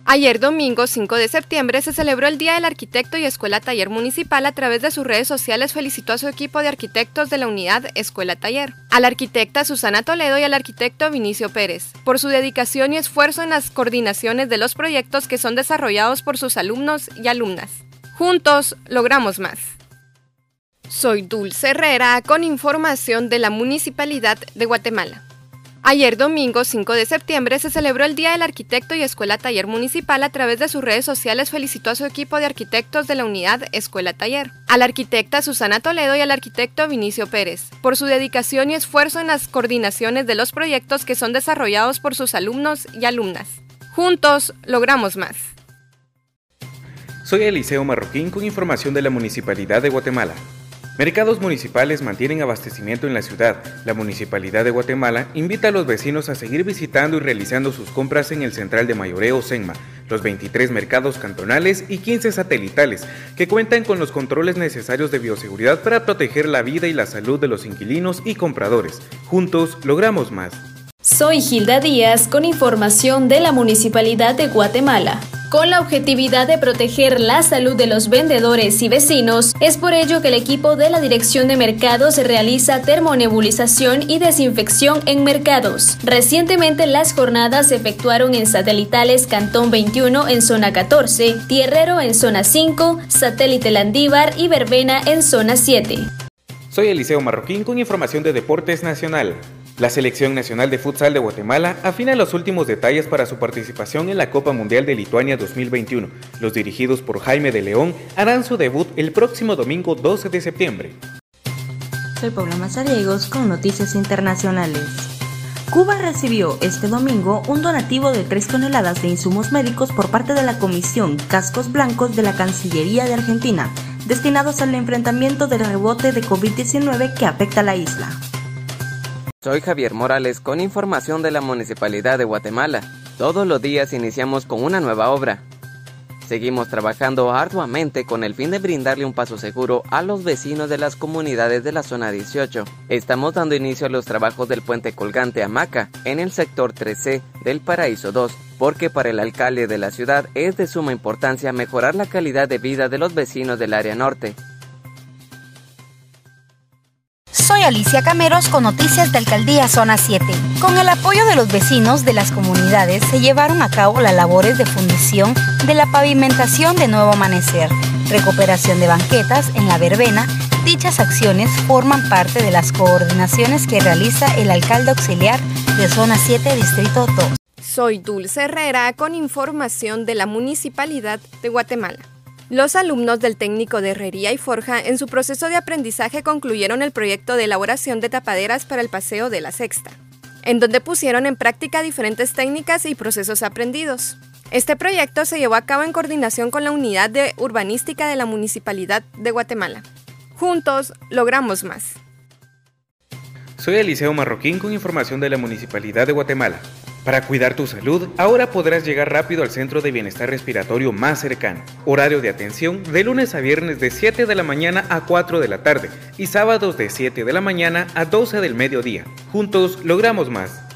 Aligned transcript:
Ayer 0.09 0.39
domingo 0.39 0.87
5 0.87 1.17
de 1.17 1.27
septiembre 1.27 1.81
se 1.81 1.91
celebró 1.91 2.27
el 2.27 2.37
Día 2.37 2.53
del 2.53 2.63
Arquitecto 2.63 3.17
y 3.17 3.25
Escuela 3.25 3.59
Taller 3.59 3.89
Municipal 3.89 4.45
a 4.45 4.53
través 4.53 4.81
de 4.81 4.89
sus 4.89 5.05
redes 5.05 5.27
sociales 5.27 5.73
felicitó 5.73 6.13
a 6.13 6.17
su 6.17 6.29
equipo 6.29 6.59
de 6.59 6.69
arquitectos 6.69 7.29
de 7.29 7.37
la 7.37 7.45
unidad 7.45 7.89
Escuela 7.93 8.37
Taller, 8.37 8.73
a 8.89 9.01
la 9.01 9.07
arquitecta 9.07 9.65
Susana 9.65 10.03
Toledo 10.03 10.37
y 10.39 10.43
al 10.43 10.53
arquitecto 10.53 11.11
Vinicio 11.11 11.49
Pérez, 11.49 11.87
por 12.05 12.19
su 12.19 12.29
dedicación 12.29 12.93
y 12.93 12.97
esfuerzo 12.97 13.43
en 13.43 13.49
las 13.49 13.69
coordinaciones 13.69 14.47
de 14.47 14.55
los 14.55 14.75
proyectos 14.75 15.27
que 15.27 15.37
son 15.37 15.55
desarrollados 15.55 16.21
por 16.21 16.37
sus 16.37 16.55
alumnos 16.55 17.09
y 17.21 17.27
alumnas. 17.27 17.69
Juntos 18.17 18.77
logramos 18.87 19.39
más. 19.39 19.59
Soy 20.87 21.21
Dulce 21.21 21.71
Herrera 21.71 22.21
con 22.25 22.45
información 22.45 23.27
de 23.27 23.39
la 23.39 23.49
Municipalidad 23.49 24.37
de 24.55 24.65
Guatemala. 24.65 25.26
Ayer 25.89 26.17
domingo 26.17 26.65
5 26.65 26.91
de 26.91 27.05
septiembre 27.05 27.59
se 27.59 27.69
celebró 27.69 28.03
el 28.03 28.13
Día 28.13 28.33
del 28.33 28.41
Arquitecto 28.41 28.93
y 28.93 29.03
Escuela 29.03 29.37
Taller 29.37 29.67
Municipal 29.67 30.21
a 30.21 30.29
través 30.29 30.59
de 30.59 30.67
sus 30.67 30.83
redes 30.83 31.05
sociales 31.05 31.49
felicitó 31.49 31.91
a 31.91 31.95
su 31.95 32.03
equipo 32.03 32.35
de 32.35 32.45
arquitectos 32.45 33.07
de 33.07 33.15
la 33.15 33.23
unidad 33.23 33.69
Escuela 33.71 34.11
Taller, 34.11 34.51
a 34.67 34.77
la 34.77 34.83
arquitecta 34.83 35.41
Susana 35.41 35.79
Toledo 35.79 36.13
y 36.17 36.19
al 36.19 36.31
arquitecto 36.31 36.89
Vinicio 36.89 37.27
Pérez, 37.27 37.69
por 37.81 37.95
su 37.95 38.03
dedicación 38.03 38.69
y 38.69 38.75
esfuerzo 38.75 39.21
en 39.21 39.27
las 39.27 39.47
coordinaciones 39.47 40.27
de 40.27 40.35
los 40.35 40.51
proyectos 40.51 41.05
que 41.05 41.15
son 41.15 41.31
desarrollados 41.31 42.01
por 42.01 42.15
sus 42.15 42.35
alumnos 42.35 42.85
y 42.93 43.05
alumnas. 43.05 43.47
Juntos 43.95 44.53
logramos 44.65 45.15
más. 45.15 45.37
Soy 47.23 47.43
Eliseo 47.43 47.85
Marroquín 47.85 48.29
con 48.29 48.43
información 48.43 48.93
de 48.93 49.03
la 49.03 49.09
Municipalidad 49.09 49.81
de 49.81 49.87
Guatemala. 49.87 50.33
Mercados 50.97 51.39
municipales 51.39 52.01
mantienen 52.01 52.41
abastecimiento 52.41 53.05
en 53.05 53.13
la 53.13 53.21
ciudad. 53.21 53.57
La 53.85 53.93
Municipalidad 53.93 54.63
de 54.63 54.71
Guatemala 54.71 55.27
invita 55.35 55.67
a 55.67 55.71
los 55.71 55.85
vecinos 55.85 56.27
a 56.27 56.33
seguir 56.33 56.63
visitando 56.63 57.17
y 57.17 57.19
realizando 57.19 57.71
sus 57.71 57.91
compras 57.91 58.31
en 58.31 58.41
el 58.41 58.51
Central 58.51 58.87
de 58.87 58.95
Mayoreo 58.95 59.43
Senma, 59.43 59.73
los 60.09 60.23
23 60.23 60.71
mercados 60.71 61.19
cantonales 61.19 61.85
y 61.87 61.99
15 61.99 62.31
satelitales, 62.31 63.05
que 63.35 63.47
cuentan 63.47 63.83
con 63.83 63.99
los 63.99 64.11
controles 64.11 64.57
necesarios 64.57 65.11
de 65.11 65.19
bioseguridad 65.19 65.83
para 65.83 66.03
proteger 66.03 66.47
la 66.47 66.63
vida 66.63 66.87
y 66.87 66.93
la 66.93 67.05
salud 67.05 67.39
de 67.39 67.47
los 67.47 67.67
inquilinos 67.67 68.23
y 68.25 68.33
compradores. 68.33 68.99
Juntos 69.27 69.77
logramos 69.83 70.31
más. 70.31 70.53
Soy 70.99 71.41
Gilda 71.41 71.79
Díaz 71.79 72.27
con 72.27 72.43
información 72.43 73.27
de 73.27 73.39
la 73.39 73.51
Municipalidad 73.51 74.33
de 74.33 74.47
Guatemala. 74.47 75.21
Con 75.49 75.69
la 75.69 75.79
objetividad 75.79 76.45
de 76.45 76.57
proteger 76.57 77.21
la 77.21 77.41
salud 77.41 77.77
de 77.77 77.87
los 77.87 78.09
vendedores 78.09 78.81
y 78.81 78.89
vecinos, 78.89 79.53
es 79.61 79.77
por 79.77 79.93
ello 79.93 80.21
que 80.21 80.27
el 80.27 80.33
equipo 80.33 80.75
de 80.75 80.89
la 80.89 80.99
Dirección 80.99 81.47
de 81.47 81.55
Mercados 81.55 82.17
realiza 82.17 82.81
termonebulización 82.81 84.09
y 84.09 84.19
desinfección 84.19 84.99
en 85.05 85.23
mercados. 85.23 85.97
Recientemente 86.03 86.85
las 86.85 87.13
jornadas 87.13 87.69
se 87.69 87.75
efectuaron 87.75 88.35
en 88.35 88.45
satelitales 88.45 89.25
Cantón 89.25 89.71
21 89.71 90.27
en 90.27 90.41
zona 90.41 90.73
14, 90.73 91.37
Tierrero 91.47 92.01
en 92.01 92.13
zona 92.13 92.43
5, 92.43 92.99
Satélite 93.07 93.71
Landívar 93.71 94.33
y 94.35 94.49
Verbena 94.49 94.99
en 95.05 95.23
zona 95.23 95.55
7. 95.55 95.99
Soy 96.69 96.89
Eliseo 96.89 97.21
Marroquín 97.21 97.63
con 97.63 97.79
información 97.79 98.21
de 98.21 98.33
Deportes 98.33 98.83
Nacional. 98.83 99.35
La 99.79 99.91
Selección 99.91 100.33
Nacional 100.33 100.71
de 100.71 100.79
Futsal 100.79 101.13
de 101.13 101.19
Guatemala 101.19 101.77
afina 101.83 102.15
los 102.15 102.33
últimos 102.33 102.65
detalles 102.65 103.05
para 103.05 103.27
su 103.27 103.35
participación 103.35 104.09
en 104.09 104.17
la 104.17 104.31
Copa 104.31 104.51
Mundial 104.51 104.87
de 104.87 104.95
Lituania 104.95 105.37
2021. 105.37 106.07
Los 106.39 106.53
dirigidos 106.53 107.03
por 107.03 107.19
Jaime 107.19 107.51
de 107.51 107.61
León 107.61 107.93
harán 108.15 108.43
su 108.43 108.57
debut 108.57 108.87
el 108.95 109.11
próximo 109.11 109.55
domingo 109.55 109.93
12 109.93 110.29
de 110.29 110.41
septiembre. 110.41 110.93
Soy 112.19 112.31
Paula 112.31 112.55
Mazariegos 112.55 113.27
con 113.27 113.47
Noticias 113.49 113.93
Internacionales. 113.93 114.83
Cuba 115.69 115.95
recibió 116.01 116.57
este 116.61 116.87
domingo 116.87 117.43
un 117.47 117.61
donativo 117.61 118.11
de 118.11 118.23
3 118.23 118.47
toneladas 118.47 119.03
de 119.03 119.09
insumos 119.09 119.51
médicos 119.51 119.91
por 119.91 120.09
parte 120.09 120.33
de 120.33 120.41
la 120.41 120.57
Comisión 120.57 121.17
Cascos 121.27 121.71
Blancos 121.71 122.15
de 122.15 122.23
la 122.23 122.35
Cancillería 122.35 123.05
de 123.05 123.13
Argentina, 123.13 123.69
destinados 124.07 124.59
al 124.61 124.73
enfrentamiento 124.73 125.45
del 125.45 125.59
rebote 125.59 126.13
de 126.13 126.23
COVID-19 126.23 127.13
que 127.13 127.27
afecta 127.27 127.59
a 127.59 127.63
la 127.63 127.75
isla. 127.75 128.09
Soy 129.43 129.61
Javier 129.61 129.93
Morales 129.93 130.41
con 130.41 130.59
información 130.59 131.21
de 131.21 131.29
la 131.29 131.41
Municipalidad 131.41 132.17
de 132.17 132.23
Guatemala. 132.23 132.81
Todos 133.19 133.45
los 133.45 133.61
días 133.61 133.93
iniciamos 133.93 134.47
con 134.47 134.63
una 134.63 134.79
nueva 134.79 135.11
obra. 135.11 135.43
Seguimos 136.27 136.69
trabajando 136.69 137.31
arduamente 137.31 138.03
con 138.03 138.23
el 138.23 138.33
fin 138.33 138.49
de 138.49 138.57
brindarle 138.57 139.05
un 139.05 139.13
paso 139.13 139.37
seguro 139.37 139.83
a 139.91 140.01
los 140.01 140.23
vecinos 140.23 140.71
de 140.71 140.79
las 140.79 140.95
comunidades 140.95 141.63
de 141.63 141.71
la 141.71 141.83
zona 141.83 142.11
18. 142.11 142.65
Estamos 142.89 143.35
dando 143.35 143.53
inicio 143.53 143.85
a 143.85 143.91
los 143.91 144.05
trabajos 144.05 144.49
del 144.49 144.63
puente 144.63 144.93
colgante 144.93 145.43
Amaca 145.43 145.91
en 146.03 146.19
el 146.19 146.31
sector 146.31 146.73
3C 146.73 147.21
del 147.45 147.61
Paraíso 147.61 148.11
2, 148.11 148.35
porque 148.57 148.89
para 148.89 149.11
el 149.11 149.19
alcalde 149.19 149.67
de 149.67 149.77
la 149.77 149.91
ciudad 149.91 150.27
es 150.33 150.57
de 150.57 150.65
suma 150.65 150.93
importancia 150.93 151.53
mejorar 151.53 151.93
la 151.93 152.07
calidad 152.07 152.49
de 152.49 152.57
vida 152.57 152.89
de 152.89 152.97
los 152.97 153.13
vecinos 153.13 153.59
del 153.59 153.75
área 153.75 153.93
norte. 153.93 154.33
Soy 157.57 157.63
Alicia 157.63 158.03
Cameros 158.03 158.49
con 158.49 158.61
noticias 158.61 159.11
de 159.11 159.17
Alcaldía 159.17 159.67
Zona 159.67 159.97
7. 159.97 160.23
Con 160.61 160.77
el 160.77 160.87
apoyo 160.87 161.25
de 161.25 161.35
los 161.35 161.51
vecinos 161.51 162.05
de 162.05 162.13
las 162.13 162.31
comunidades 162.31 163.03
se 163.09 163.19
llevaron 163.19 163.63
a 163.63 163.71
cabo 163.71 163.99
las 163.99 164.13
labores 164.13 164.59
de 164.59 164.65
fundición 164.67 165.33
de 165.65 165.73
la 165.73 165.87
pavimentación 165.87 166.75
de 166.75 166.87
Nuevo 166.87 167.13
Amanecer, 167.13 167.71
recuperación 168.09 168.79
de 168.79 168.85
banquetas 168.85 169.49
en 169.55 169.67
la 169.67 169.79
verbena. 169.79 170.27
Dichas 170.65 170.99
acciones 170.99 171.49
forman 171.65 172.07
parte 172.09 172.43
de 172.43 172.51
las 172.51 172.71
coordinaciones 172.71 173.65
que 173.65 173.79
realiza 173.79 174.27
el 174.35 174.51
alcalde 174.51 174.91
auxiliar 174.91 175.39
de 175.79 175.89
Zona 175.89 176.15
7, 176.15 176.55
Distrito 176.57 177.07
2. 177.07 177.25
Soy 177.59 177.97
Dulce 177.97 178.43
Herrera 178.43 178.93
con 178.93 179.15
información 179.15 180.05
de 180.05 180.13
la 180.13 180.27
Municipalidad 180.27 181.19
de 181.41 181.49
Guatemala. 181.49 181.97
Los 182.49 182.77
alumnos 182.77 183.19
del 183.19 183.35
técnico 183.35 183.81
de 183.81 183.89
herrería 183.89 184.31
y 184.31 184.37
forja 184.37 184.79
en 184.79 184.97
su 184.97 185.07
proceso 185.07 185.49
de 185.49 185.57
aprendizaje 185.57 186.23
concluyeron 186.23 186.81
el 186.81 186.91
proyecto 186.91 187.35
de 187.35 187.43
elaboración 187.43 187.99
de 187.99 188.07
tapaderas 188.07 188.65
para 188.65 188.81
el 188.81 188.87
paseo 188.87 189.29
de 189.29 189.41
la 189.41 189.51
sexta, 189.51 189.91
en 190.43 190.61
donde 190.61 190.79
pusieron 190.79 191.25
en 191.25 191.35
práctica 191.35 191.81
diferentes 191.81 192.31
técnicas 192.31 192.85
y 192.85 192.95
procesos 192.95 193.43
aprendidos. 193.43 194.15
Este 194.49 194.77
proyecto 194.77 195.25
se 195.25 195.39
llevó 195.39 195.55
a 195.55 195.65
cabo 195.65 195.83
en 195.83 195.91
coordinación 195.91 196.49
con 196.49 196.63
la 196.63 196.71
Unidad 196.71 197.09
de 197.09 197.33
Urbanística 197.35 198.07
de 198.07 198.15
la 198.15 198.25
Municipalidad 198.25 199.03
de 199.17 199.31
Guatemala. 199.31 199.83
Juntos 200.35 200.93
logramos 201.09 201.65
más. 201.65 201.95
Soy 203.57 203.75
Eliseo 203.75 204.13
Marroquín 204.13 204.59
con 204.59 204.71
información 204.71 205.19
de 205.19 205.29
la 205.29 205.37
Municipalidad 205.37 206.07
de 206.07 206.13
Guatemala. 206.13 206.61
Para 207.07 207.21
cuidar 207.21 207.53
tu 207.53 207.67
salud, 207.67 208.09
ahora 208.17 208.51
podrás 208.51 208.83
llegar 208.83 209.09
rápido 209.09 209.41
al 209.41 209.49
centro 209.49 209.79
de 209.79 209.91
bienestar 209.91 210.29
respiratorio 210.29 210.91
más 210.91 211.21
cercano. 211.21 211.63
Horario 211.85 212.19
de 212.19 212.27
atención 212.27 212.83
de 212.83 213.05
lunes 213.05 213.33
a 213.33 213.39
viernes 213.39 213.79
de 213.79 213.91
7 213.91 214.25
de 214.25 214.35
la 214.35 214.43
mañana 214.43 214.85
a 214.89 215.05
4 215.05 215.39
de 215.39 215.47
la 215.47 215.63
tarde 215.63 215.89
y 216.17 216.25
sábados 216.25 216.75
de 216.75 216.89
7 216.89 217.23
de 217.23 217.31
la 217.31 217.39
mañana 217.39 217.87
a 217.95 218.03
12 218.03 218.41
del 218.41 218.55
mediodía. 218.55 219.05
Juntos 219.31 219.85
logramos 219.85 220.29
más. 220.29 220.66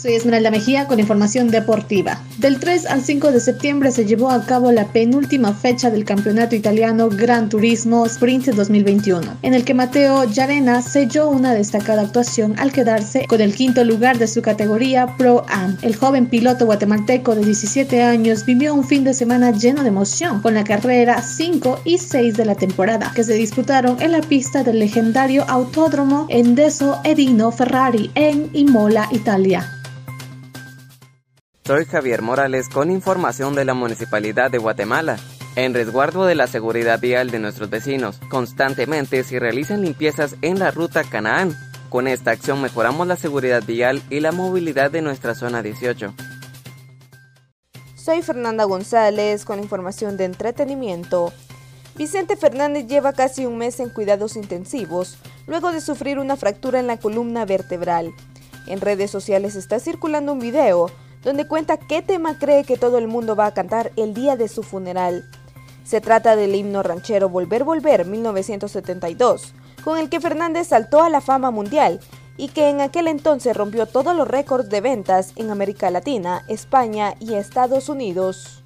Soy 0.00 0.14
Esmeralda 0.14 0.52
Mejía 0.52 0.86
con 0.86 1.00
información 1.00 1.50
deportiva. 1.50 2.22
Del 2.38 2.60
3 2.60 2.86
al 2.86 3.02
5 3.02 3.32
de 3.32 3.40
septiembre 3.40 3.90
se 3.90 4.04
llevó 4.04 4.30
a 4.30 4.46
cabo 4.46 4.70
la 4.70 4.92
penúltima 4.92 5.52
fecha 5.52 5.90
del 5.90 6.04
campeonato 6.04 6.54
italiano 6.54 7.08
Gran 7.08 7.48
Turismo 7.48 8.06
Sprint 8.06 8.46
2021, 8.46 9.38
en 9.42 9.54
el 9.54 9.64
que 9.64 9.74
Mateo 9.74 10.22
Yarena 10.22 10.82
selló 10.82 11.28
una 11.28 11.52
destacada 11.52 12.02
actuación 12.02 12.54
al 12.60 12.70
quedarse 12.70 13.26
con 13.26 13.40
el 13.40 13.56
quinto 13.56 13.82
lugar 13.82 14.18
de 14.18 14.28
su 14.28 14.40
categoría 14.40 15.16
Pro 15.16 15.44
Am. 15.48 15.76
El 15.82 15.96
joven 15.96 16.26
piloto 16.26 16.66
guatemalteco 16.66 17.34
de 17.34 17.44
17 17.44 18.00
años 18.00 18.46
vivió 18.46 18.74
un 18.74 18.84
fin 18.84 19.02
de 19.02 19.14
semana 19.14 19.50
lleno 19.50 19.82
de 19.82 19.88
emoción 19.88 20.42
con 20.42 20.54
la 20.54 20.62
carrera 20.62 21.20
5 21.20 21.80
y 21.84 21.98
6 21.98 22.36
de 22.36 22.44
la 22.44 22.54
temporada, 22.54 23.10
que 23.16 23.24
se 23.24 23.34
disputaron 23.34 24.00
en 24.00 24.12
la 24.12 24.20
pista 24.20 24.62
del 24.62 24.78
legendario 24.78 25.44
autódromo 25.48 26.26
Endeso 26.28 27.00
Edino 27.02 27.50
Ferrari 27.50 28.12
en 28.14 28.48
Imola, 28.52 29.08
Italia. 29.10 29.77
Soy 31.68 31.84
Javier 31.84 32.22
Morales 32.22 32.70
con 32.70 32.90
información 32.90 33.54
de 33.54 33.66
la 33.66 33.74
Municipalidad 33.74 34.50
de 34.50 34.56
Guatemala. 34.56 35.18
En 35.54 35.74
resguardo 35.74 36.24
de 36.24 36.34
la 36.34 36.46
seguridad 36.46 36.98
vial 36.98 37.30
de 37.30 37.40
nuestros 37.40 37.68
vecinos, 37.68 38.18
constantemente 38.30 39.22
se 39.22 39.38
realizan 39.38 39.82
limpiezas 39.82 40.36
en 40.40 40.60
la 40.60 40.70
ruta 40.70 41.04
Canaán. 41.04 41.54
Con 41.90 42.08
esta 42.08 42.30
acción 42.30 42.62
mejoramos 42.62 43.06
la 43.06 43.16
seguridad 43.16 43.62
vial 43.66 44.02
y 44.08 44.20
la 44.20 44.32
movilidad 44.32 44.90
de 44.90 45.02
nuestra 45.02 45.34
zona 45.34 45.62
18. 45.62 46.14
Soy 47.96 48.22
Fernanda 48.22 48.64
González 48.64 49.44
con 49.44 49.58
información 49.58 50.16
de 50.16 50.24
entretenimiento. 50.24 51.34
Vicente 51.96 52.38
Fernández 52.38 52.86
lleva 52.86 53.12
casi 53.12 53.44
un 53.44 53.58
mes 53.58 53.78
en 53.78 53.90
cuidados 53.90 54.36
intensivos, 54.36 55.18
luego 55.46 55.70
de 55.70 55.82
sufrir 55.82 56.18
una 56.18 56.38
fractura 56.38 56.80
en 56.80 56.86
la 56.86 56.96
columna 56.96 57.44
vertebral. 57.44 58.14
En 58.66 58.80
redes 58.80 59.10
sociales 59.10 59.54
está 59.54 59.78
circulando 59.80 60.32
un 60.32 60.38
video 60.38 60.90
donde 61.22 61.46
cuenta 61.46 61.76
qué 61.76 62.02
tema 62.02 62.38
cree 62.38 62.64
que 62.64 62.76
todo 62.76 62.98
el 62.98 63.08
mundo 63.08 63.36
va 63.36 63.46
a 63.46 63.54
cantar 63.54 63.92
el 63.96 64.14
día 64.14 64.36
de 64.36 64.48
su 64.48 64.62
funeral. 64.62 65.24
Se 65.84 66.00
trata 66.00 66.36
del 66.36 66.54
himno 66.54 66.82
ranchero 66.82 67.28
Volver 67.28 67.64
Volver 67.64 68.04
1972, 68.04 69.54
con 69.82 69.98
el 69.98 70.10
que 70.10 70.20
Fernández 70.20 70.68
saltó 70.68 71.02
a 71.02 71.10
la 71.10 71.20
fama 71.20 71.50
mundial 71.50 72.00
y 72.36 72.48
que 72.48 72.68
en 72.68 72.80
aquel 72.80 73.08
entonces 73.08 73.56
rompió 73.56 73.86
todos 73.86 74.16
los 74.16 74.28
récords 74.28 74.68
de 74.68 74.80
ventas 74.80 75.32
en 75.36 75.50
América 75.50 75.90
Latina, 75.90 76.44
España 76.48 77.14
y 77.20 77.34
Estados 77.34 77.88
Unidos. 77.88 78.62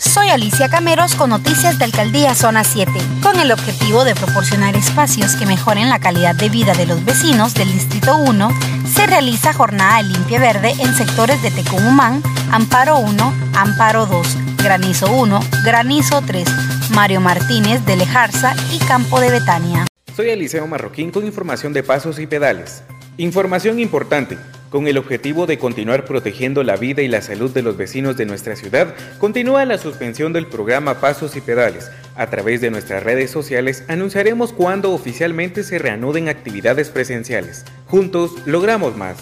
Soy 0.00 0.30
Alicia 0.30 0.70
Cameros 0.70 1.14
con 1.14 1.28
noticias 1.28 1.78
de 1.78 1.84
Alcaldía 1.84 2.34
Zona 2.34 2.64
7, 2.64 2.90
con 3.22 3.38
el 3.38 3.52
objetivo 3.52 4.04
de 4.04 4.14
proporcionar 4.14 4.74
espacios 4.74 5.36
que 5.36 5.44
mejoren 5.44 5.90
la 5.90 5.98
calidad 5.98 6.34
de 6.34 6.48
vida 6.48 6.72
de 6.72 6.86
los 6.86 7.04
vecinos 7.04 7.52
del 7.52 7.70
Distrito 7.70 8.16
1, 8.16 8.48
se 8.90 9.06
realiza 9.06 9.52
jornada 9.52 9.98
de 9.98 10.04
limpia 10.04 10.40
verde 10.40 10.72
en 10.78 10.94
sectores 10.94 11.42
de 11.42 11.50
Tecumumán, 11.50 12.22
Amparo 12.50 12.98
1, 12.98 13.34
Amparo 13.54 14.06
2, 14.06 14.38
Granizo 14.64 15.12
1, 15.12 15.38
Granizo 15.64 16.22
3, 16.22 16.48
Mario 16.94 17.20
Martínez 17.20 17.84
de 17.84 17.96
Lejarza 17.96 18.54
y 18.72 18.78
Campo 18.78 19.20
de 19.20 19.30
Betania. 19.30 19.86
Soy 20.16 20.30
Eliseo 20.30 20.66
Marroquín 20.66 21.10
con 21.10 21.26
información 21.26 21.74
de 21.74 21.82
pasos 21.82 22.18
y 22.18 22.26
pedales. 22.26 22.82
Información 23.18 23.78
importante. 23.78 24.38
Con 24.70 24.86
el 24.86 24.98
objetivo 24.98 25.46
de 25.46 25.58
continuar 25.58 26.04
protegiendo 26.04 26.62
la 26.62 26.76
vida 26.76 27.02
y 27.02 27.08
la 27.08 27.22
salud 27.22 27.50
de 27.50 27.60
los 27.60 27.76
vecinos 27.76 28.16
de 28.16 28.24
nuestra 28.24 28.54
ciudad, 28.54 28.94
continúa 29.18 29.64
la 29.64 29.78
suspensión 29.78 30.32
del 30.32 30.46
programa 30.46 31.00
Pasos 31.00 31.34
y 31.34 31.40
Pedales. 31.40 31.90
A 32.14 32.28
través 32.28 32.60
de 32.60 32.70
nuestras 32.70 33.02
redes 33.02 33.32
sociales 33.32 33.82
anunciaremos 33.88 34.52
cuándo 34.52 34.92
oficialmente 34.92 35.64
se 35.64 35.80
reanuden 35.80 36.28
actividades 36.28 36.88
presenciales. 36.88 37.64
Juntos 37.88 38.30
logramos 38.46 38.96
más. 38.96 39.16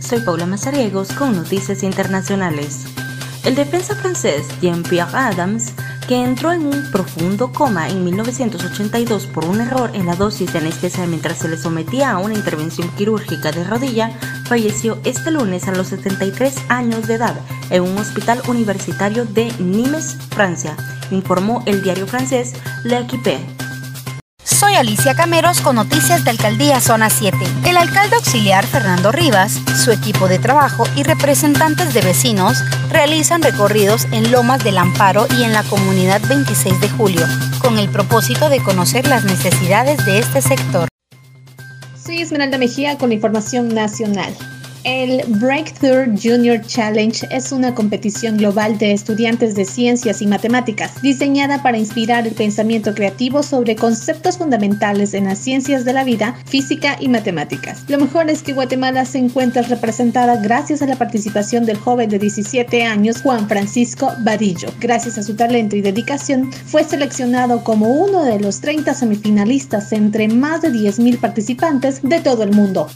Soy 0.00 0.20
Paula 0.20 0.46
Mazariegos 0.46 1.12
con 1.12 1.36
Noticias 1.36 1.82
Internacionales. 1.82 2.86
El 3.44 3.56
defensa 3.56 3.94
francés 3.94 4.48
Jean-Pierre 4.62 5.10
Adams 5.12 5.74
que 6.06 6.22
entró 6.22 6.52
en 6.52 6.66
un 6.66 6.90
profundo 6.90 7.52
coma 7.52 7.88
en 7.88 8.04
1982 8.04 9.26
por 9.26 9.44
un 9.44 9.60
error 9.60 9.90
en 9.94 10.06
la 10.06 10.14
dosis 10.14 10.52
de 10.52 10.60
anestesia 10.60 11.06
mientras 11.06 11.38
se 11.38 11.48
le 11.48 11.56
sometía 11.56 12.12
a 12.12 12.18
una 12.18 12.34
intervención 12.34 12.88
quirúrgica 12.96 13.50
de 13.50 13.64
rodilla, 13.64 14.10
falleció 14.46 14.98
este 15.04 15.30
lunes 15.30 15.66
a 15.68 15.72
los 15.72 15.88
73 15.88 16.54
años 16.68 17.06
de 17.06 17.14
edad 17.14 17.36
en 17.70 17.82
un 17.82 17.98
hospital 17.98 18.40
universitario 18.48 19.24
de 19.24 19.52
Nimes, 19.58 20.16
Francia, 20.30 20.76
informó 21.10 21.62
el 21.66 21.82
diario 21.82 22.06
francés 22.06 22.52
L'Equipe. 22.84 23.55
Soy 24.58 24.74
Alicia 24.74 25.14
Cameros 25.14 25.60
con 25.60 25.76
noticias 25.76 26.24
de 26.24 26.30
Alcaldía 26.30 26.80
Zona 26.80 27.10
7. 27.10 27.36
El 27.66 27.76
alcalde 27.76 28.16
auxiliar 28.16 28.66
Fernando 28.66 29.12
Rivas, 29.12 29.60
su 29.84 29.90
equipo 29.90 30.28
de 30.28 30.38
trabajo 30.38 30.84
y 30.96 31.02
representantes 31.02 31.92
de 31.92 32.00
vecinos 32.00 32.64
realizan 32.90 33.42
recorridos 33.42 34.06
en 34.12 34.32
Lomas 34.32 34.64
del 34.64 34.78
Amparo 34.78 35.26
y 35.38 35.42
en 35.42 35.52
la 35.52 35.62
comunidad 35.64 36.22
26 36.26 36.80
de 36.80 36.88
julio, 36.88 37.20
con 37.60 37.78
el 37.78 37.90
propósito 37.90 38.48
de 38.48 38.62
conocer 38.62 39.06
las 39.06 39.24
necesidades 39.24 40.02
de 40.06 40.20
este 40.20 40.40
sector. 40.40 40.88
Soy 42.02 42.22
Esmeralda 42.22 42.56
Mejía 42.56 42.96
con 42.96 43.12
información 43.12 43.68
nacional. 43.74 44.34
El 44.86 45.24
Breakthrough 45.40 46.16
Junior 46.16 46.60
Challenge 46.64 47.26
es 47.32 47.50
una 47.50 47.74
competición 47.74 48.36
global 48.36 48.78
de 48.78 48.92
estudiantes 48.92 49.56
de 49.56 49.64
ciencias 49.64 50.22
y 50.22 50.28
matemáticas 50.28 51.02
diseñada 51.02 51.60
para 51.60 51.76
inspirar 51.76 52.24
el 52.24 52.34
pensamiento 52.34 52.94
creativo 52.94 53.42
sobre 53.42 53.74
conceptos 53.74 54.38
fundamentales 54.38 55.12
en 55.14 55.24
las 55.24 55.38
ciencias 55.38 55.84
de 55.84 55.92
la 55.92 56.04
vida, 56.04 56.36
física 56.46 56.98
y 57.00 57.08
matemáticas. 57.08 57.82
Lo 57.88 57.98
mejor 57.98 58.30
es 58.30 58.44
que 58.44 58.52
Guatemala 58.52 59.04
se 59.06 59.18
encuentra 59.18 59.62
representada 59.62 60.36
gracias 60.36 60.82
a 60.82 60.86
la 60.86 60.94
participación 60.94 61.66
del 61.66 61.78
joven 61.78 62.08
de 62.08 62.20
17 62.20 62.84
años 62.84 63.22
Juan 63.22 63.48
Francisco 63.48 64.12
Vadillo. 64.20 64.68
Gracias 64.78 65.18
a 65.18 65.24
su 65.24 65.34
talento 65.34 65.74
y 65.74 65.80
dedicación, 65.80 66.52
fue 66.52 66.84
seleccionado 66.84 67.64
como 67.64 67.88
uno 67.88 68.22
de 68.22 68.38
los 68.38 68.60
30 68.60 68.94
semifinalistas 68.94 69.90
entre 69.90 70.28
más 70.28 70.62
de 70.62 70.70
10.000 70.70 71.18
participantes 71.18 72.02
de 72.04 72.20
todo 72.20 72.44
el 72.44 72.52
mundo. 72.52 72.86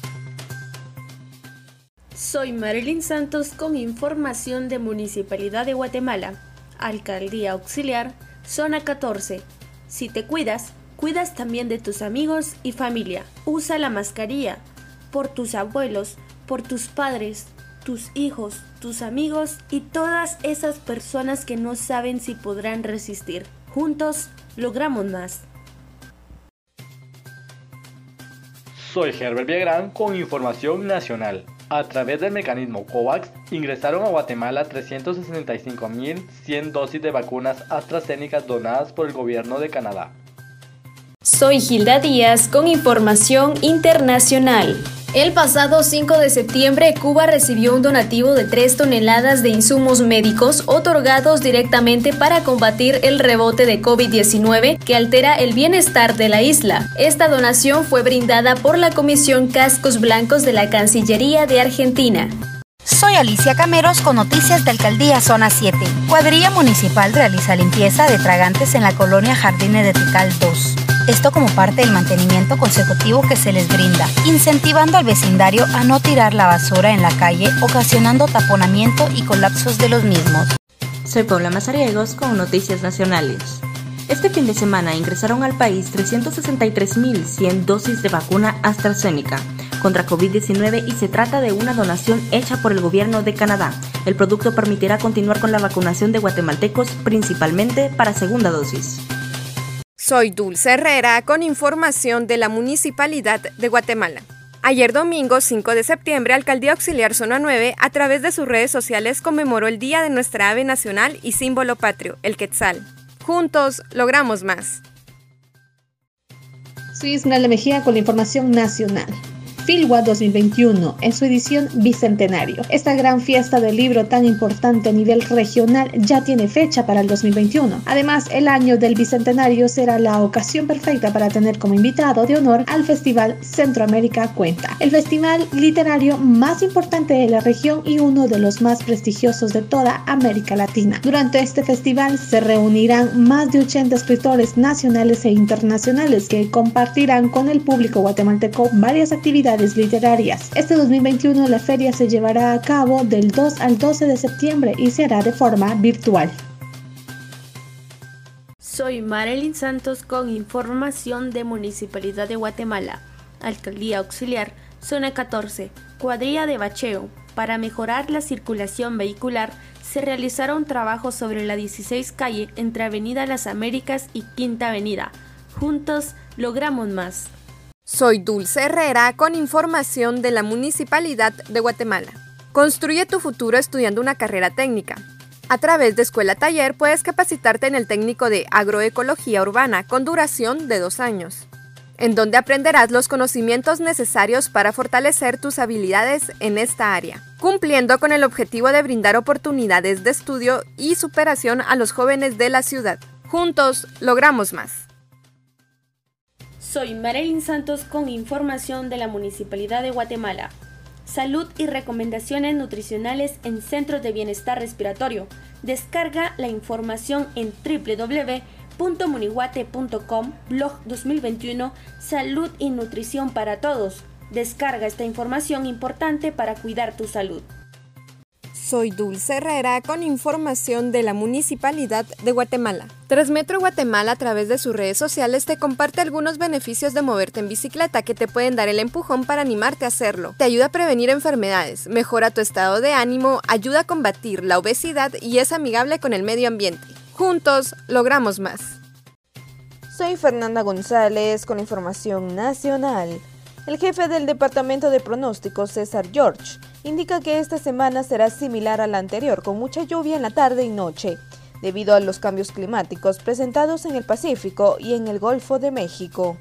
Soy 2.30 2.52
Marilyn 2.52 3.02
Santos 3.02 3.48
con 3.56 3.76
información 3.76 4.68
de 4.68 4.78
Municipalidad 4.78 5.66
de 5.66 5.74
Guatemala, 5.74 6.40
Alcaldía 6.78 7.50
Auxiliar, 7.50 8.12
Zona 8.46 8.84
14. 8.84 9.42
Si 9.88 10.08
te 10.08 10.26
cuidas, 10.26 10.72
cuidas 10.94 11.34
también 11.34 11.68
de 11.68 11.80
tus 11.80 12.02
amigos 12.02 12.54
y 12.62 12.70
familia. 12.70 13.24
Usa 13.46 13.78
la 13.78 13.90
mascarilla 13.90 14.58
por 15.10 15.26
tus 15.26 15.56
abuelos, 15.56 16.18
por 16.46 16.62
tus 16.62 16.86
padres, 16.86 17.48
tus 17.84 18.12
hijos, 18.14 18.62
tus 18.80 19.02
amigos 19.02 19.58
y 19.68 19.80
todas 19.80 20.38
esas 20.44 20.78
personas 20.78 21.44
que 21.44 21.56
no 21.56 21.74
saben 21.74 22.20
si 22.20 22.36
podrán 22.36 22.84
resistir. 22.84 23.44
Juntos 23.74 24.28
logramos 24.56 25.04
más. 25.06 25.40
Soy 28.92 29.10
Herbert 29.18 29.48
Villagrán 29.48 29.90
con 29.90 30.14
información 30.14 30.86
nacional. 30.86 31.44
A 31.72 31.84
través 31.84 32.20
del 32.20 32.32
mecanismo 32.32 32.84
COVAX, 32.84 33.30
ingresaron 33.52 34.02
a 34.02 34.08
Guatemala 34.08 34.68
365.100 34.68 36.72
dosis 36.72 37.00
de 37.00 37.12
vacunas 37.12 37.62
AstraZeneca 37.70 38.40
donadas 38.40 38.92
por 38.92 39.06
el 39.06 39.12
gobierno 39.12 39.60
de 39.60 39.70
Canadá. 39.70 40.10
Soy 41.22 41.60
Gilda 41.60 42.00
Díaz 42.00 42.48
con 42.48 42.66
información 42.66 43.54
internacional. 43.62 44.82
El 45.12 45.32
pasado 45.32 45.82
5 45.82 46.18
de 46.18 46.30
septiembre, 46.30 46.94
Cuba 46.94 47.26
recibió 47.26 47.74
un 47.74 47.82
donativo 47.82 48.34
de 48.34 48.44
3 48.44 48.76
toneladas 48.76 49.42
de 49.42 49.48
insumos 49.48 50.02
médicos 50.02 50.62
otorgados 50.66 51.40
directamente 51.40 52.12
para 52.12 52.44
combatir 52.44 53.00
el 53.02 53.18
rebote 53.18 53.66
de 53.66 53.82
COVID-19 53.82 54.78
que 54.78 54.94
altera 54.94 55.34
el 55.34 55.52
bienestar 55.52 56.16
de 56.16 56.28
la 56.28 56.42
isla. 56.42 56.88
Esta 56.96 57.26
donación 57.26 57.84
fue 57.84 58.02
brindada 58.02 58.54
por 58.54 58.78
la 58.78 58.90
Comisión 58.90 59.48
Cascos 59.48 60.00
Blancos 60.00 60.44
de 60.44 60.52
la 60.52 60.70
Cancillería 60.70 61.46
de 61.46 61.60
Argentina. 61.60 62.28
Soy 62.84 63.14
Alicia 63.14 63.56
Cameros 63.56 64.02
con 64.02 64.14
noticias 64.14 64.64
de 64.64 64.70
Alcaldía 64.70 65.20
Zona 65.20 65.50
7. 65.50 65.76
Cuadrilla 66.08 66.50
Municipal 66.50 67.12
realiza 67.12 67.56
limpieza 67.56 68.08
de 68.08 68.18
tragantes 68.18 68.76
en 68.76 68.82
la 68.82 68.92
colonia 68.92 69.34
Jardines 69.34 69.86
de 69.86 69.92
Tical 69.92 70.30
2. 70.38 70.79
Esto 71.10 71.32
como 71.32 71.48
parte 71.56 71.80
del 71.80 71.90
mantenimiento 71.90 72.56
consecutivo 72.56 73.20
que 73.22 73.34
se 73.34 73.52
les 73.52 73.66
brinda, 73.66 74.06
incentivando 74.26 74.96
al 74.96 75.04
vecindario 75.04 75.64
a 75.74 75.82
no 75.82 75.98
tirar 75.98 76.34
la 76.34 76.46
basura 76.46 76.92
en 76.92 77.02
la 77.02 77.10
calle, 77.10 77.48
ocasionando 77.62 78.26
taponamiento 78.26 79.08
y 79.16 79.22
colapsos 79.22 79.76
de 79.76 79.88
los 79.88 80.04
mismos. 80.04 80.46
Soy 81.04 81.24
Paula 81.24 81.50
Mazariegos 81.50 82.14
con 82.14 82.36
Noticias 82.36 82.82
Nacionales. 82.82 83.60
Este 84.06 84.30
fin 84.30 84.46
de 84.46 84.54
semana 84.54 84.94
ingresaron 84.94 85.42
al 85.42 85.58
país 85.58 85.92
363.100 85.92 87.64
dosis 87.64 88.02
de 88.02 88.08
vacuna 88.08 88.58
AstraZeneca 88.62 89.40
contra 89.82 90.06
COVID-19 90.06 90.86
y 90.86 90.92
se 90.92 91.08
trata 91.08 91.40
de 91.40 91.50
una 91.50 91.74
donación 91.74 92.20
hecha 92.30 92.62
por 92.62 92.70
el 92.70 92.80
gobierno 92.80 93.24
de 93.24 93.34
Canadá. 93.34 93.74
El 94.06 94.14
producto 94.14 94.54
permitirá 94.54 94.98
continuar 94.98 95.40
con 95.40 95.50
la 95.50 95.58
vacunación 95.58 96.12
de 96.12 96.20
guatemaltecos 96.20 96.88
principalmente 97.02 97.90
para 97.96 98.14
segunda 98.14 98.50
dosis. 98.50 99.00
Soy 100.10 100.30
Dulce 100.32 100.72
Herrera 100.72 101.22
con 101.22 101.40
información 101.40 102.26
de 102.26 102.36
la 102.36 102.48
Municipalidad 102.48 103.40
de 103.42 103.68
Guatemala. 103.68 104.22
Ayer 104.60 104.92
domingo 104.92 105.40
5 105.40 105.72
de 105.72 105.84
septiembre, 105.84 106.34
Alcaldía 106.34 106.72
Auxiliar 106.72 107.14
Zona 107.14 107.38
9, 107.38 107.76
a 107.78 107.90
través 107.90 108.20
de 108.20 108.32
sus 108.32 108.48
redes 108.48 108.72
sociales, 108.72 109.22
conmemoró 109.22 109.68
el 109.68 109.78
Día 109.78 110.02
de 110.02 110.10
nuestra 110.10 110.50
ave 110.50 110.64
nacional 110.64 111.20
y 111.22 111.30
símbolo 111.30 111.76
patrio, 111.76 112.16
el 112.24 112.36
quetzal. 112.36 112.84
Juntos 113.24 113.82
logramos 113.92 114.42
más. 114.42 114.82
Soy 116.92 117.12
Ismael 117.12 117.48
Mejía 117.48 117.84
con 117.84 117.92
la 117.92 118.00
información 118.00 118.50
nacional. 118.50 119.06
Filwa 119.70 120.02
2021 120.02 120.96
en 121.00 121.12
su 121.12 121.24
edición 121.26 121.68
bicentenario. 121.74 122.60
Esta 122.70 122.96
gran 122.96 123.20
fiesta 123.20 123.60
del 123.60 123.76
libro 123.76 124.04
tan 124.04 124.24
importante 124.24 124.88
a 124.88 124.92
nivel 124.92 125.20
regional 125.20 125.92
ya 125.94 126.24
tiene 126.24 126.48
fecha 126.48 126.86
para 126.86 127.02
el 127.02 127.06
2021. 127.06 127.82
Además, 127.86 128.26
el 128.32 128.48
año 128.48 128.78
del 128.78 128.96
bicentenario 128.96 129.68
será 129.68 130.00
la 130.00 130.20
ocasión 130.24 130.66
perfecta 130.66 131.12
para 131.12 131.28
tener 131.28 131.60
como 131.60 131.74
invitado 131.74 132.26
de 132.26 132.36
honor 132.36 132.64
al 132.66 132.82
Festival 132.82 133.36
Centroamérica 133.42 134.34
Cuenta, 134.34 134.76
el 134.80 134.90
festival 134.90 135.46
literario 135.52 136.16
más 136.16 136.62
importante 136.62 137.14
de 137.14 137.28
la 137.28 137.38
región 137.38 137.82
y 137.84 138.00
uno 138.00 138.26
de 138.26 138.40
los 138.40 138.60
más 138.62 138.82
prestigiosos 138.82 139.52
de 139.52 139.62
toda 139.62 140.02
América 140.08 140.56
Latina. 140.56 140.98
Durante 141.00 141.38
este 141.38 141.62
festival 141.62 142.18
se 142.18 142.40
reunirán 142.40 143.22
más 143.22 143.52
de 143.52 143.60
80 143.60 143.94
escritores 143.94 144.56
nacionales 144.56 145.24
e 145.24 145.30
internacionales 145.30 146.28
que 146.28 146.50
compartirán 146.50 147.28
con 147.28 147.48
el 147.48 147.60
público 147.60 148.00
guatemalteco 148.00 148.68
varias 148.72 149.12
actividades 149.12 149.59
literarias. 149.60 150.50
Este 150.54 150.74
2021 150.74 151.48
la 151.48 151.58
feria 151.58 151.92
se 151.92 152.08
llevará 152.08 152.52
a 152.52 152.62
cabo 152.62 153.04
del 153.04 153.30
2 153.30 153.60
al 153.60 153.78
12 153.78 154.06
de 154.06 154.16
septiembre 154.16 154.74
y 154.78 154.90
se 154.90 155.04
hará 155.04 155.22
de 155.22 155.32
forma 155.32 155.74
virtual. 155.74 156.30
Soy 158.58 159.02
Marilyn 159.02 159.54
Santos 159.54 160.02
con 160.02 160.30
información 160.30 161.30
de 161.30 161.44
Municipalidad 161.44 162.28
de 162.28 162.36
Guatemala, 162.36 163.00
Alcaldía 163.42 163.98
Auxiliar, 163.98 164.52
Zona 164.80 165.12
14, 165.12 165.70
Cuadrilla 165.98 166.46
de 166.46 166.56
Bacheo. 166.56 167.08
Para 167.34 167.58
mejorar 167.58 168.10
la 168.10 168.22
circulación 168.22 168.96
vehicular, 168.96 169.52
se 169.82 170.00
realizaron 170.00 170.64
trabajos 170.64 171.14
sobre 171.14 171.44
la 171.44 171.56
16 171.56 172.12
calle 172.12 172.48
entre 172.56 172.84
Avenida 172.84 173.26
Las 173.26 173.46
Américas 173.46 174.06
y 174.14 174.22
Quinta 174.34 174.68
Avenida. 174.68 175.12
Juntos 175.58 176.14
logramos 176.36 176.88
más. 176.88 177.28
Soy 177.92 178.18
Dulce 178.18 178.62
Herrera 178.62 179.16
con 179.16 179.34
información 179.34 180.22
de 180.22 180.30
la 180.30 180.44
Municipalidad 180.44 181.32
de 181.32 181.58
Guatemala. 181.58 182.12
Construye 182.52 183.04
tu 183.04 183.18
futuro 183.18 183.58
estudiando 183.58 184.00
una 184.00 184.14
carrera 184.14 184.50
técnica. 184.50 184.94
A 185.48 185.58
través 185.58 185.96
de 185.96 186.02
Escuela 186.02 186.36
Taller 186.36 186.74
puedes 186.74 187.02
capacitarte 187.02 187.66
en 187.66 187.74
el 187.74 187.88
técnico 187.88 188.30
de 188.30 188.46
agroecología 188.52 189.42
urbana 189.42 189.88
con 189.88 190.04
duración 190.04 190.68
de 190.68 190.78
dos 190.78 191.00
años, 191.00 191.48
en 191.98 192.14
donde 192.14 192.38
aprenderás 192.38 192.92
los 192.92 193.08
conocimientos 193.08 193.80
necesarios 193.80 194.48
para 194.48 194.72
fortalecer 194.72 195.38
tus 195.38 195.58
habilidades 195.58 196.30
en 196.38 196.58
esta 196.58 196.94
área, 196.94 197.24
cumpliendo 197.40 197.98
con 197.98 198.12
el 198.12 198.22
objetivo 198.22 198.68
de 198.68 198.82
brindar 198.82 199.16
oportunidades 199.16 200.04
de 200.04 200.10
estudio 200.10 200.62
y 200.76 200.94
superación 200.94 201.60
a 201.60 201.74
los 201.74 201.90
jóvenes 201.90 202.38
de 202.38 202.50
la 202.50 202.62
ciudad. 202.62 203.00
Juntos 203.26 203.88
logramos 203.98 204.52
más. 204.52 204.89
Soy 206.70 206.94
Marilyn 206.94 207.42
Santos 207.42 207.82
con 207.82 208.08
información 208.08 208.88
de 208.90 208.96
la 208.96 209.08
Municipalidad 209.08 209.82
de 209.82 209.90
Guatemala. 209.90 210.50
Salud 211.04 211.48
y 211.58 211.66
recomendaciones 211.66 212.54
nutricionales 212.54 213.40
en 213.42 213.60
centros 213.60 214.04
de 214.04 214.12
bienestar 214.12 214.60
respiratorio. 214.60 215.26
Descarga 215.64 216.32
la 216.36 216.46
información 216.46 217.26
en 217.34 217.52
www.muniguate.com, 217.64 220.32
blog 220.48 220.84
2021, 220.84 221.72
Salud 221.98 222.52
y 222.60 222.70
Nutrición 222.70 223.30
para 223.30 223.60
Todos. 223.60 224.04
Descarga 224.30 224.86
esta 224.86 225.04
información 225.04 225.66
importante 225.66 226.30
para 226.30 226.54
cuidar 226.54 226.96
tu 226.96 227.08
salud. 227.08 227.42
Soy 228.70 228.92
Dulce 228.92 229.38
Herrera 229.38 229.80
con 229.80 230.04
información 230.04 230.92
de 230.92 231.02
la 231.02 231.12
Municipalidad 231.12 232.06
de 232.22 232.30
Guatemala. 232.30 232.86
Transmetro 233.08 233.58
Guatemala 233.58 234.12
a 234.12 234.16
través 234.16 234.48
de 234.48 234.58
sus 234.58 234.76
redes 234.76 234.96
sociales 234.96 235.44
te 235.44 235.58
comparte 235.58 236.00
algunos 236.00 236.38
beneficios 236.38 236.94
de 236.94 237.02
moverte 237.02 237.40
en 237.40 237.48
bicicleta 237.48 238.02
que 238.02 238.14
te 238.14 238.28
pueden 238.28 238.54
dar 238.54 238.68
el 238.68 238.78
empujón 238.78 239.24
para 239.24 239.42
animarte 239.42 239.86
a 239.86 239.88
hacerlo. 239.88 240.36
Te 240.38 240.44
ayuda 240.44 240.66
a 240.66 240.68
prevenir 240.70 241.10
enfermedades, 241.10 241.88
mejora 241.88 242.30
tu 242.30 242.40
estado 242.40 242.80
de 242.80 242.92
ánimo, 242.92 243.40
ayuda 243.48 243.80
a 243.80 243.86
combatir 243.88 244.44
la 244.44 244.60
obesidad 244.60 245.10
y 245.20 245.38
es 245.38 245.50
amigable 245.50 245.98
con 245.98 246.12
el 246.12 246.22
medio 246.22 246.46
ambiente. 246.46 246.86
Juntos 247.14 247.74
logramos 247.88 248.38
más. 248.38 248.60
Soy 249.96 250.16
Fernanda 250.16 250.62
González 250.62 251.44
con 251.44 251.58
información 251.58 252.36
nacional. 252.36 253.20
El 253.66 253.78
jefe 253.78 254.06
del 254.06 254.26
Departamento 254.26 254.90
de 254.90 255.00
Pronósticos, 255.00 255.72
César 255.72 256.06
George, 256.12 256.60
indica 256.84 257.20
que 257.20 257.38
esta 257.38 257.58
semana 257.58 258.02
será 258.02 258.30
similar 258.30 258.80
a 258.80 258.86
la 258.86 258.98
anterior, 258.98 259.42
con 259.42 259.58
mucha 259.58 259.82
lluvia 259.84 260.16
en 260.16 260.22
la 260.22 260.30
tarde 260.30 260.64
y 260.64 260.68
noche, 260.68 261.18
debido 261.62 261.94
a 261.94 262.00
los 262.00 262.18
cambios 262.18 262.52
climáticos 262.52 263.18
presentados 263.18 263.84
en 263.84 263.96
el 263.96 264.04
Pacífico 264.04 264.76
y 264.78 264.94
en 264.94 265.08
el 265.08 265.18
Golfo 265.18 265.58
de 265.58 265.70
México. 265.70 266.38